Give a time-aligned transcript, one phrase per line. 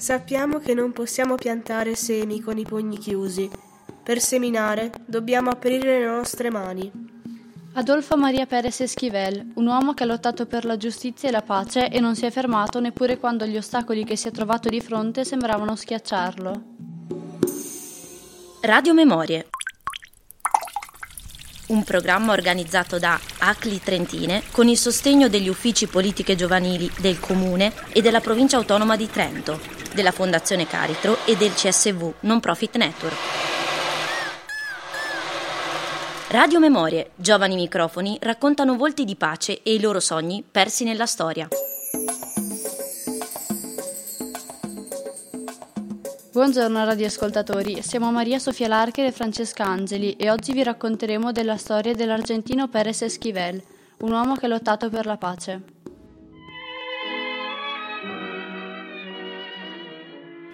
[0.00, 3.50] Sappiamo che non possiamo piantare semi con i pugni chiusi.
[4.02, 6.90] Per seminare dobbiamo aprire le nostre mani.
[7.74, 11.90] Adolfo Maria Perez Esquivel, un uomo che ha lottato per la giustizia e la pace
[11.90, 15.26] e non si è fermato neppure quando gli ostacoli che si è trovato di fronte
[15.26, 16.62] sembravano schiacciarlo.
[18.62, 19.50] Radio Memorie.
[21.70, 27.72] Un programma organizzato da ACLI Trentine con il sostegno degli uffici politiche giovanili del Comune
[27.92, 29.60] e della Provincia Autonoma di Trento,
[29.94, 33.16] della Fondazione Caritro e del CSV Non Profit Network.
[36.30, 41.46] Radio Memorie, giovani microfoni raccontano volti di pace e i loro sogni persi nella storia.
[46.32, 51.92] Buongiorno radioascoltatori, siamo Maria Sofia Larcher e Francesca Angeli e oggi vi racconteremo della storia
[51.92, 53.60] dell'argentino Pérez Esquivel,
[54.02, 55.62] un uomo che ha lottato per la pace.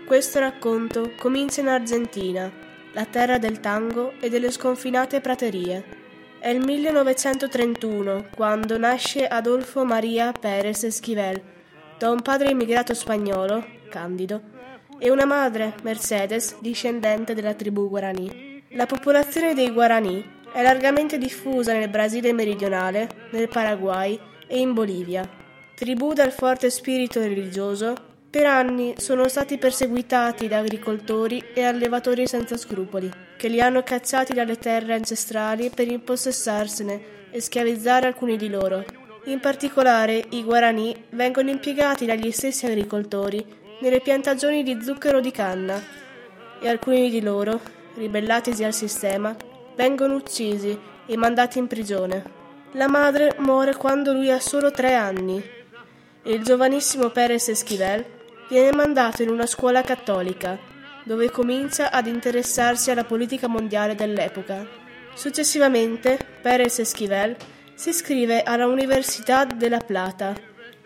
[0.07, 2.51] Questo racconto comincia in Argentina,
[2.95, 5.85] la terra del tango e delle sconfinate praterie.
[6.39, 11.43] È il 1931 quando nasce Adolfo María Pérez Esquivel,
[11.99, 14.56] da un padre immigrato spagnolo, Candido,
[14.99, 18.63] e una madre, Mercedes, discendente della tribù Guarani.
[18.71, 25.29] La popolazione dei Guarani è largamente diffusa nel Brasile meridionale, nel Paraguay e in Bolivia.
[25.75, 27.95] Tribù dal forte spirito religioso,
[28.31, 34.35] per anni sono stati perseguitati da agricoltori e allevatori senza scrupoli, che li hanno cacciati
[34.35, 38.85] dalle terre ancestrali per impossessarsene e schiavizzare alcuni di loro.
[39.25, 43.45] In particolare i Guarani vengono impiegati dagli stessi agricoltori
[43.81, 45.81] nelle piantagioni di zucchero di canna
[46.61, 47.61] e alcuni di loro,
[47.95, 49.37] ribellatisi al sistema,
[49.75, 52.25] vengono uccisi e mandati in prigione.
[52.73, 55.43] La madre muore quando lui ha solo tre anni
[56.23, 58.05] e il giovanissimo Perez Esquivel
[58.49, 60.59] viene mandato in una scuola cattolica,
[61.05, 64.67] dove comincia ad interessarsi alla politica mondiale dell'epoca.
[65.15, 67.37] Successivamente, Perez Esquivel
[67.75, 70.35] si iscrive alla Università de La Plata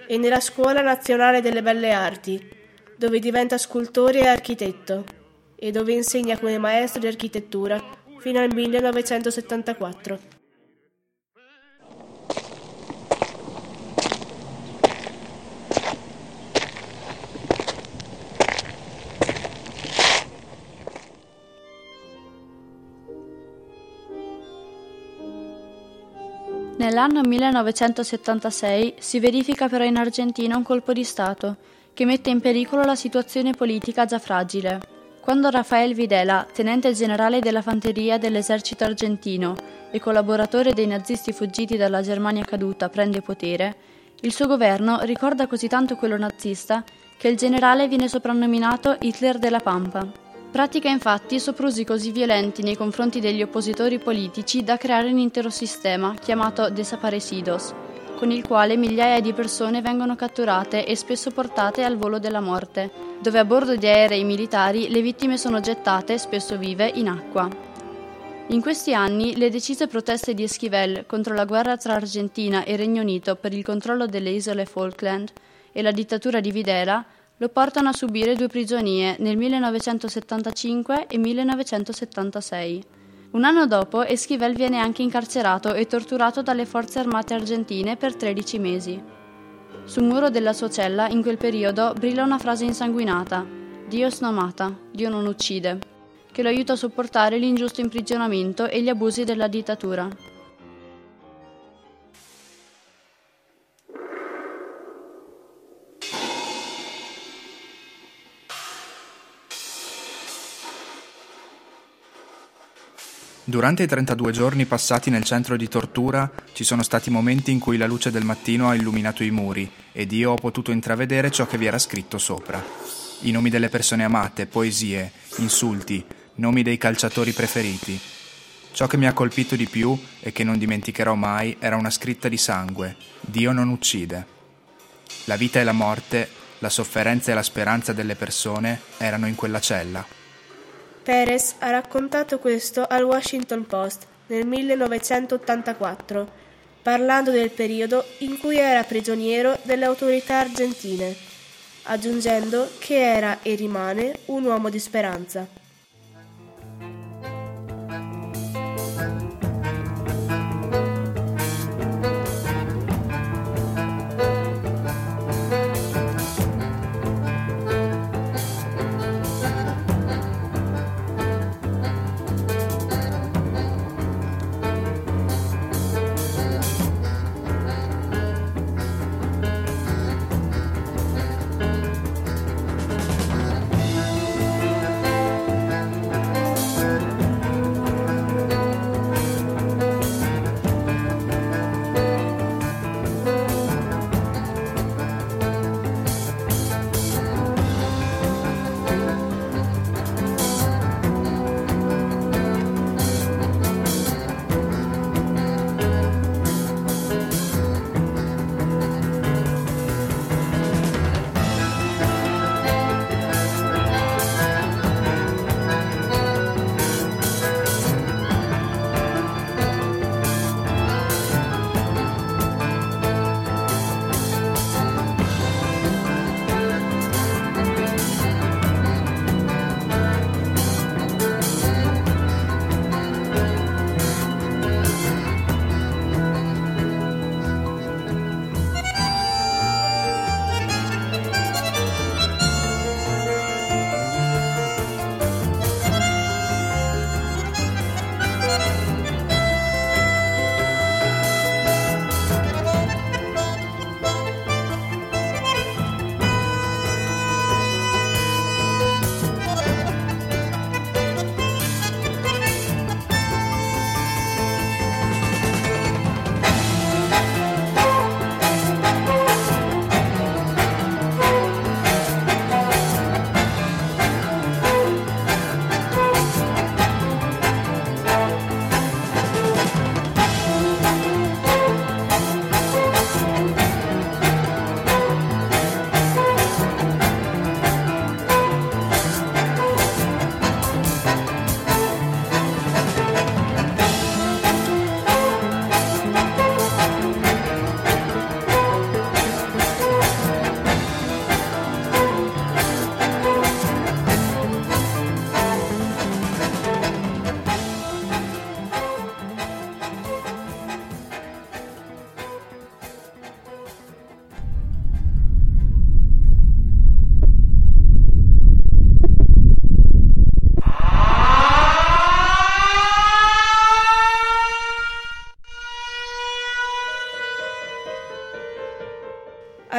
[0.06, 2.58] e nella Scuola Nazionale delle Belle Arti,
[3.00, 5.04] dove diventa scultore e architetto
[5.56, 7.82] e dove insegna come maestro di architettura
[8.18, 10.18] fino al 1974.
[26.76, 31.56] Nell'anno 1976 si verifica però in Argentina un colpo di Stato
[32.00, 34.80] che mette in pericolo la situazione politica già fragile.
[35.20, 39.54] Quando Rafael Videla, tenente generale della fanteria dell'esercito argentino
[39.90, 43.76] e collaboratore dei nazisti fuggiti dalla Germania caduta, prende potere,
[44.22, 46.82] il suo governo ricorda così tanto quello nazista
[47.18, 50.10] che il generale viene soprannominato Hitler della Pampa.
[50.50, 56.14] Pratica infatti soprusi così violenti nei confronti degli oppositori politici da creare un intero sistema
[56.14, 57.74] chiamato desaparecidos,
[58.20, 62.90] con il quale migliaia di persone vengono catturate e spesso portate al volo della morte,
[63.18, 67.48] dove a bordo di aerei militari le vittime sono gettate, spesso vive, in acqua.
[68.48, 73.00] In questi anni le decise proteste di Esquivel contro la guerra tra Argentina e Regno
[73.00, 75.32] Unito per il controllo delle isole Falkland
[75.72, 77.02] e la dittatura di Videla
[77.38, 82.84] lo portano a subire due prigionie nel 1975 e 1976.
[83.32, 88.58] Un anno dopo Esquivel viene anche incarcerato e torturato dalle forze armate argentine per 13
[88.58, 89.00] mesi.
[89.84, 93.46] Sul muro della sua cella, in quel periodo, brilla una frase insanguinata:
[93.86, 95.78] Dios no mata, Dio non uccide,
[96.32, 100.08] che lo aiuta a sopportare l'ingiusto imprigionamento e gli abusi della dittatura.
[113.50, 117.78] Durante i 32 giorni passati nel centro di tortura ci sono stati momenti in cui
[117.78, 121.58] la luce del mattino ha illuminato i muri ed io ho potuto intravedere ciò che
[121.58, 122.64] vi era scritto sopra.
[123.22, 126.04] I nomi delle persone amate, poesie, insulti,
[126.36, 127.98] nomi dei calciatori preferiti.
[128.70, 132.28] Ciò che mi ha colpito di più e che non dimenticherò mai era una scritta
[132.28, 132.94] di sangue.
[133.20, 134.26] Dio non uccide.
[135.24, 136.28] La vita e la morte,
[136.60, 140.18] la sofferenza e la speranza delle persone erano in quella cella.
[141.02, 146.28] Perez ha raccontato questo al Washington Post nel 1984,
[146.82, 151.16] parlando del periodo in cui era prigioniero delle autorità argentine,
[151.84, 155.59] aggiungendo che era e rimane un uomo di speranza.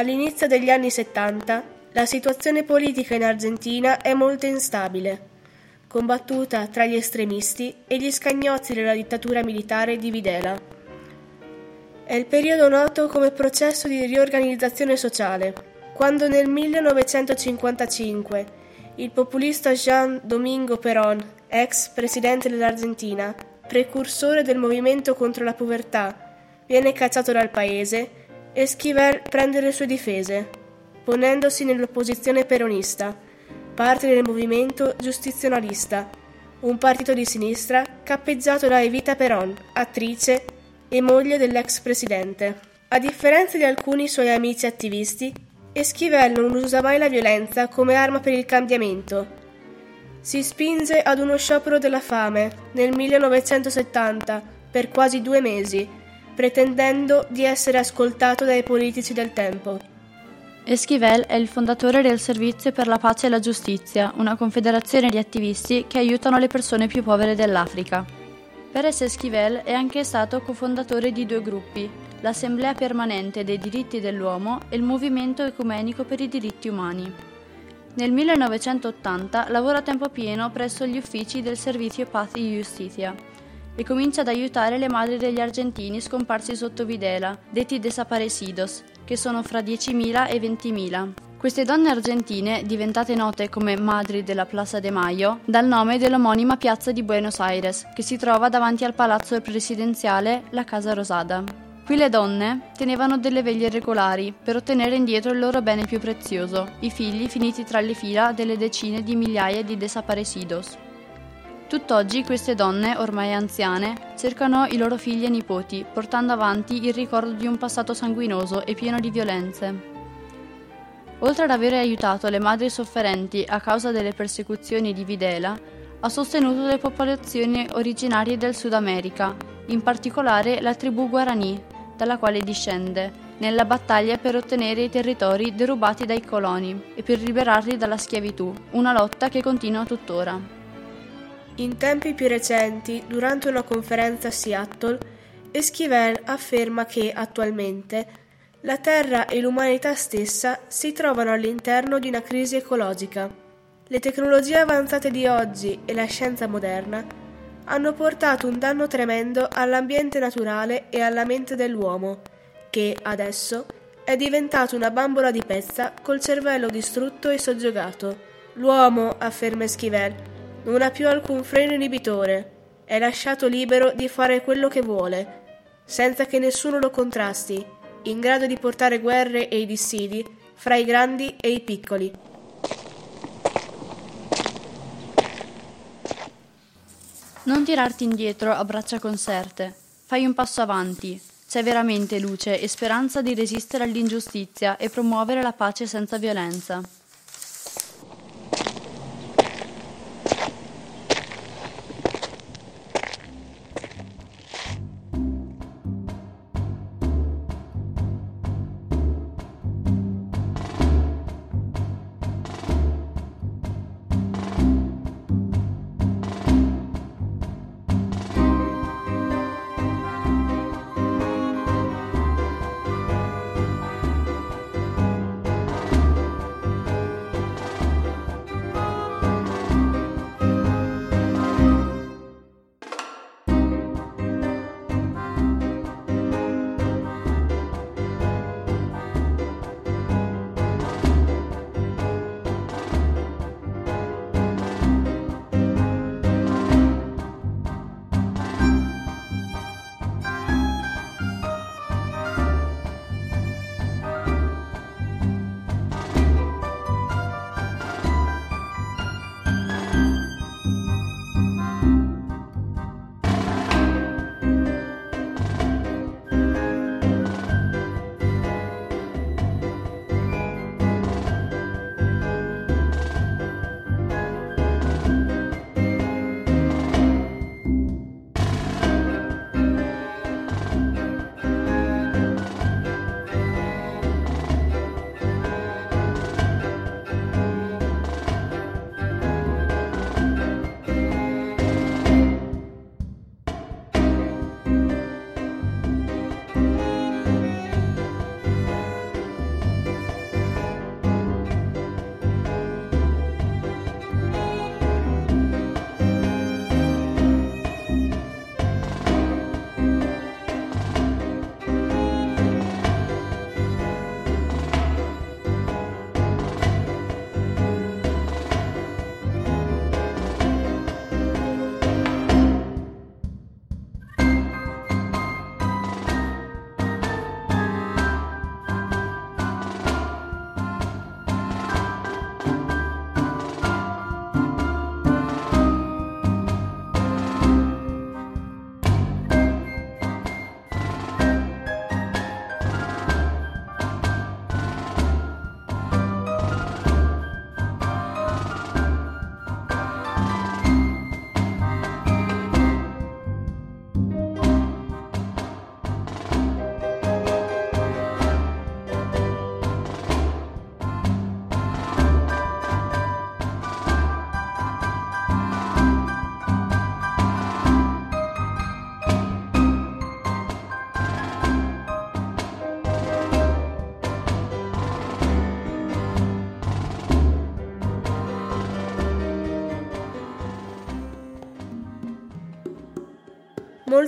[0.02, 1.62] All'inizio degli anni 70
[1.92, 5.28] la situazione politica in Argentina è molto instabile,
[5.86, 10.60] combattuta tra gli estremisti e gli scagnozzi della dittatura militare di Videla.
[12.02, 15.54] È il periodo noto come processo di riorganizzazione sociale,
[15.94, 18.46] quando nel 1955
[18.96, 23.32] il populista Jean Domingo Perón, ex presidente dell'Argentina,
[23.68, 26.34] precursore del movimento contro la povertà,
[26.66, 28.21] viene cacciato dal paese,
[28.54, 30.46] Esquivel prende le sue difese,
[31.04, 33.16] ponendosi nell'opposizione peronista,
[33.74, 36.10] parte del movimento giustizionalista,
[36.60, 40.44] un partito di sinistra cappeggiato da Evita Perón, attrice
[40.88, 42.60] e moglie dell'ex presidente.
[42.88, 45.32] A differenza di alcuni suoi amici attivisti,
[45.72, 49.40] Esquivel non usa mai la violenza come arma per il cambiamento.
[50.20, 55.88] Si spinge ad uno sciopero della fame nel 1970 per quasi due mesi,
[56.34, 59.78] pretendendo di essere ascoltato dai politici del tempo.
[60.64, 65.18] Esquivel è il fondatore del Servizio per la Pace e la Giustizia, una confederazione di
[65.18, 68.04] attivisti che aiutano le persone più povere dell'Africa.
[68.70, 74.76] Pérez Esquivel è anche stato cofondatore di due gruppi, l'Assemblea Permanente dei Diritti dell'Uomo e
[74.76, 77.12] il Movimento Ecumenico per i Diritti Umani.
[77.94, 83.31] Nel 1980 lavora a tempo pieno presso gli uffici del Servizio Paz y Justicia
[83.74, 89.42] e comincia ad aiutare le madri degli argentini scomparsi sotto Videla, detti desaparecidos, che sono
[89.42, 91.12] fra 10.000 e 20.000.
[91.42, 96.92] Queste donne argentine, diventate note come Madri della Plaza de Mayo, dal nome dell'omonima piazza
[96.92, 101.42] di Buenos Aires, che si trova davanti al palazzo presidenziale, la Casa Rosada.
[101.84, 106.76] Qui le donne tenevano delle veglie regolari per ottenere indietro il loro bene più prezioso,
[106.80, 110.78] i figli finiti tra le fila delle decine di migliaia di desaparecidos.
[111.72, 117.32] Tutt'oggi queste donne, ormai anziane, cercano i loro figli e nipoti, portando avanti il ricordo
[117.32, 119.74] di un passato sanguinoso e pieno di violenze.
[121.20, 125.58] Oltre ad avere aiutato le madri sofferenti a causa delle persecuzioni di Videla,
[126.00, 129.34] ha sostenuto le popolazioni originarie del Sud America,
[129.68, 131.58] in particolare la tribù Guarani,
[131.96, 137.78] dalla quale discende, nella battaglia per ottenere i territori derubati dai coloni e per liberarli
[137.78, 140.60] dalla schiavitù, una lotta che continua tuttora.
[141.56, 144.98] In tempi più recenti, durante una conferenza a Seattle,
[145.50, 148.20] Esquivel afferma che attualmente
[148.62, 153.28] la Terra e l'umanità stessa si trovano all'interno di una crisi ecologica.
[153.86, 157.04] Le tecnologie avanzate di oggi e la scienza moderna
[157.64, 162.22] hanno portato un danno tremendo all'ambiente naturale e alla mente dell'uomo,
[162.70, 163.66] che adesso
[164.04, 168.30] è diventato una bambola di pezza col cervello distrutto e soggiogato.
[168.54, 170.14] L'uomo, afferma Esquivel,
[170.64, 172.50] non ha più alcun freno inibitore,
[172.84, 175.40] è lasciato libero di fare quello che vuole,
[175.84, 177.64] senza che nessuno lo contrasti
[178.04, 182.12] in grado di portare guerre e dissidi fra i grandi e i piccoli.
[187.44, 191.20] Non tirarti indietro a braccia conserte, fai un passo avanti.
[191.48, 196.80] C'è veramente luce e speranza di resistere all'ingiustizia e promuovere la pace senza violenza.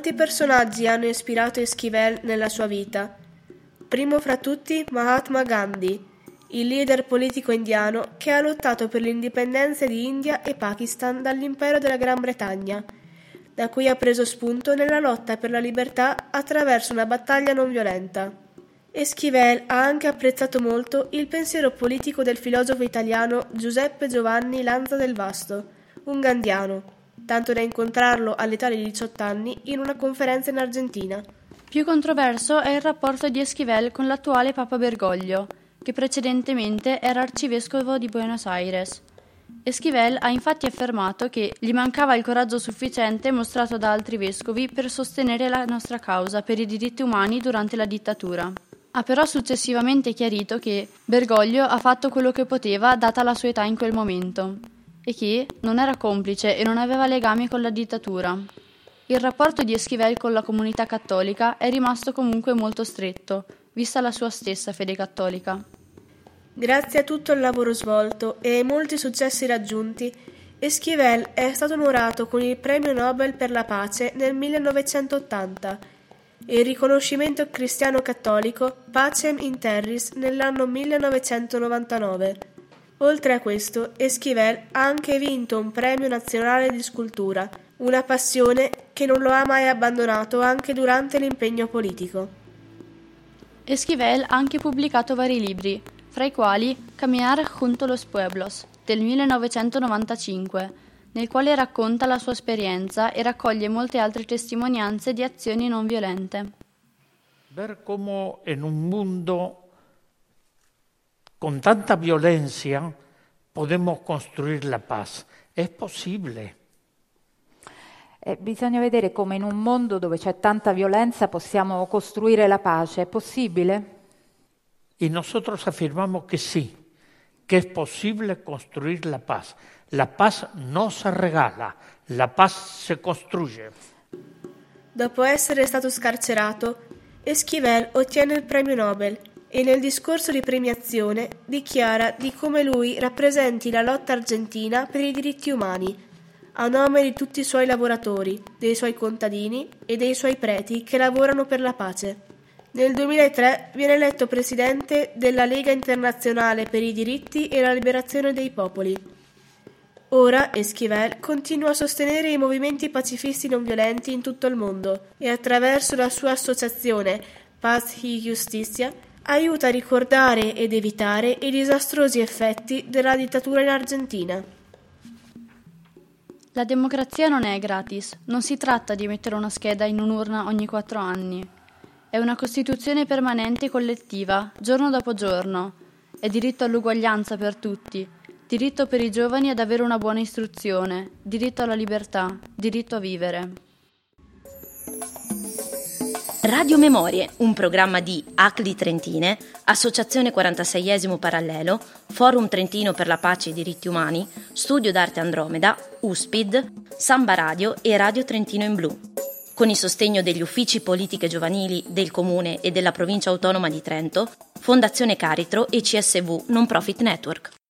[0.04, 3.16] Molti personaggi hanno ispirato Esquivel nella sua vita.
[3.88, 5.98] Primo fra tutti Mahatma Gandhi,
[6.48, 11.96] il leader politico indiano che ha lottato per l'indipendenza di India e Pakistan dall'impero della
[11.96, 12.84] Gran Bretagna,
[13.54, 18.30] da cui ha preso spunto nella lotta per la libertà attraverso una battaglia non violenta.
[18.90, 25.14] Esquivel ha anche apprezzato molto il pensiero politico del filosofo italiano Giuseppe Giovanni Lanza del
[25.14, 25.66] Vasto,
[26.04, 26.93] un gandiano,
[27.24, 31.22] tanto da incontrarlo all'età di 18 anni in una conferenza in Argentina.
[31.68, 35.46] Più controverso è il rapporto di Esquivel con l'attuale Papa Bergoglio,
[35.82, 39.02] che precedentemente era arcivescovo di Buenos Aires.
[39.62, 44.90] Esquivel ha infatti affermato che gli mancava il coraggio sufficiente mostrato da altri vescovi per
[44.90, 48.52] sostenere la nostra causa per i diritti umani durante la dittatura.
[48.92, 53.64] Ha però successivamente chiarito che Bergoglio ha fatto quello che poteva data la sua età
[53.64, 54.58] in quel momento
[55.04, 58.36] e che non era complice e non aveva legami con la dittatura.
[59.06, 63.44] Il rapporto di Esquivel con la comunità cattolica è rimasto comunque molto stretto,
[63.74, 65.62] vista la sua stessa fede cattolica.
[66.54, 70.10] Grazie a tutto il lavoro svolto e ai molti successi raggiunti,
[70.58, 75.78] Esquivel è stato onorato con il Premio Nobel per la pace nel 1980
[76.46, 82.53] e il riconoscimento cristiano cattolico Pacem in Terris nell'anno 1999.
[83.04, 87.46] Oltre a questo, Esquivel ha anche vinto un premio nazionale di scultura,
[87.78, 92.26] una passione che non lo ha mai abbandonato anche durante l'impegno politico.
[93.64, 100.72] Esquivel ha anche pubblicato vari libri, fra i quali Caminar junto los pueblos del 1995,
[101.12, 106.52] nel quale racconta la sua esperienza e raccoglie molte altre testimonianze di azioni non violente.
[107.50, 109.63] Ver cómo en un mundo
[111.44, 112.90] con tanta violencia
[113.52, 115.26] podemos construir la paz.
[115.52, 116.56] È possibile.
[118.18, 123.02] Eh, bisogna vedere come in un mondo dove c'è tanta violenza possiamo costruire la pace.
[123.02, 123.96] È possibile?
[124.96, 126.74] Y nosotros afirmamos que sí,
[127.46, 129.54] que es posible construir la paz.
[129.90, 133.70] La paz no se regala, la paz se costruye.
[134.90, 136.78] Dopo essere stato scarcerato,
[137.22, 143.70] Esquivel ottiene il premio Nobel e nel discorso di premiazione dichiara di come lui rappresenti
[143.70, 145.96] la lotta argentina per i diritti umani,
[146.54, 150.98] a nome di tutti i suoi lavoratori, dei suoi contadini e dei suoi preti che
[150.98, 152.16] lavorano per la pace.
[152.72, 158.50] Nel 2003 viene eletto presidente della Lega Internazionale per i diritti e la liberazione dei
[158.50, 158.96] popoli.
[160.08, 165.28] Ora Esquivel continua a sostenere i movimenti pacifisti non violenti in tutto il mondo e
[165.28, 167.22] attraverso la sua associazione
[167.60, 174.42] Paz y Justicia aiuta a ricordare ed evitare i disastrosi effetti della dittatura in Argentina.
[176.52, 180.66] La democrazia non è gratis, non si tratta di mettere una scheda in un'urna ogni
[180.66, 181.46] quattro anni.
[182.08, 185.72] È una Costituzione permanente e collettiva, giorno dopo giorno.
[186.20, 188.08] È diritto all'uguaglianza per tutti,
[188.46, 193.63] Diritto per i giovani ad avere una buona istruzione, diritto alla libertà, diritto a vivere.
[196.46, 203.48] Radio Memorie, un programma di ACLI Trentine, Associazione 46esimo Parallelo, Forum Trentino per la Pace
[203.48, 208.94] e i Diritti Umani, Studio d'Arte Andromeda, USPID, Samba Radio e Radio Trentino in Blu.
[209.54, 214.30] Con il sostegno degli uffici politiche giovanili del Comune e della Provincia Autonoma di Trento,
[214.60, 217.63] Fondazione Caritro e CSV Non Profit Network.